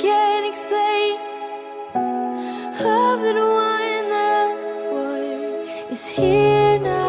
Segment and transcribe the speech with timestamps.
[0.00, 1.18] Can't explain.
[2.82, 7.03] Love that won the war is here now.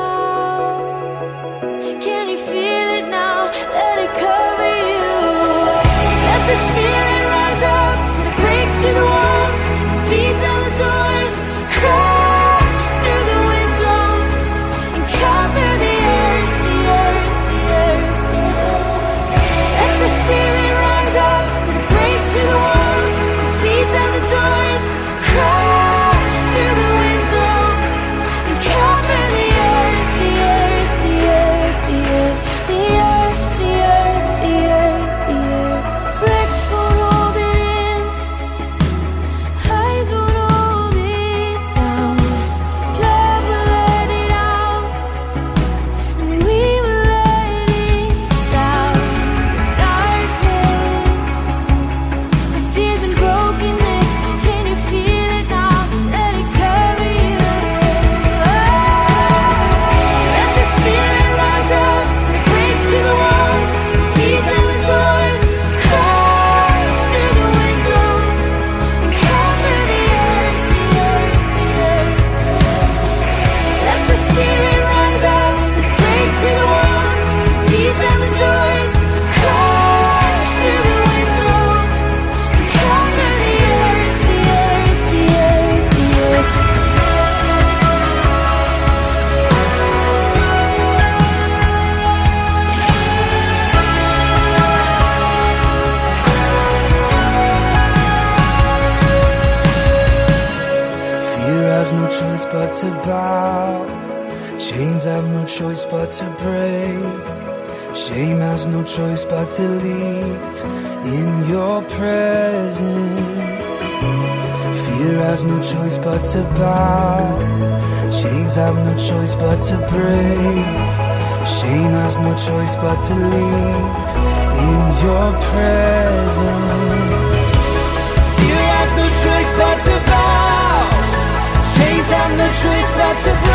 [102.81, 103.86] to bow.
[104.59, 107.96] Chains have no choice but to break.
[107.96, 110.41] Shame has no choice but to leave
[111.19, 113.22] in your presence.
[114.84, 117.40] Fear has no choice but to bow.
[118.12, 120.66] Chains have no choice but to break.
[121.58, 123.96] Shame has no choice but to leave
[124.68, 127.15] in your presence.
[132.61, 133.54] trace back to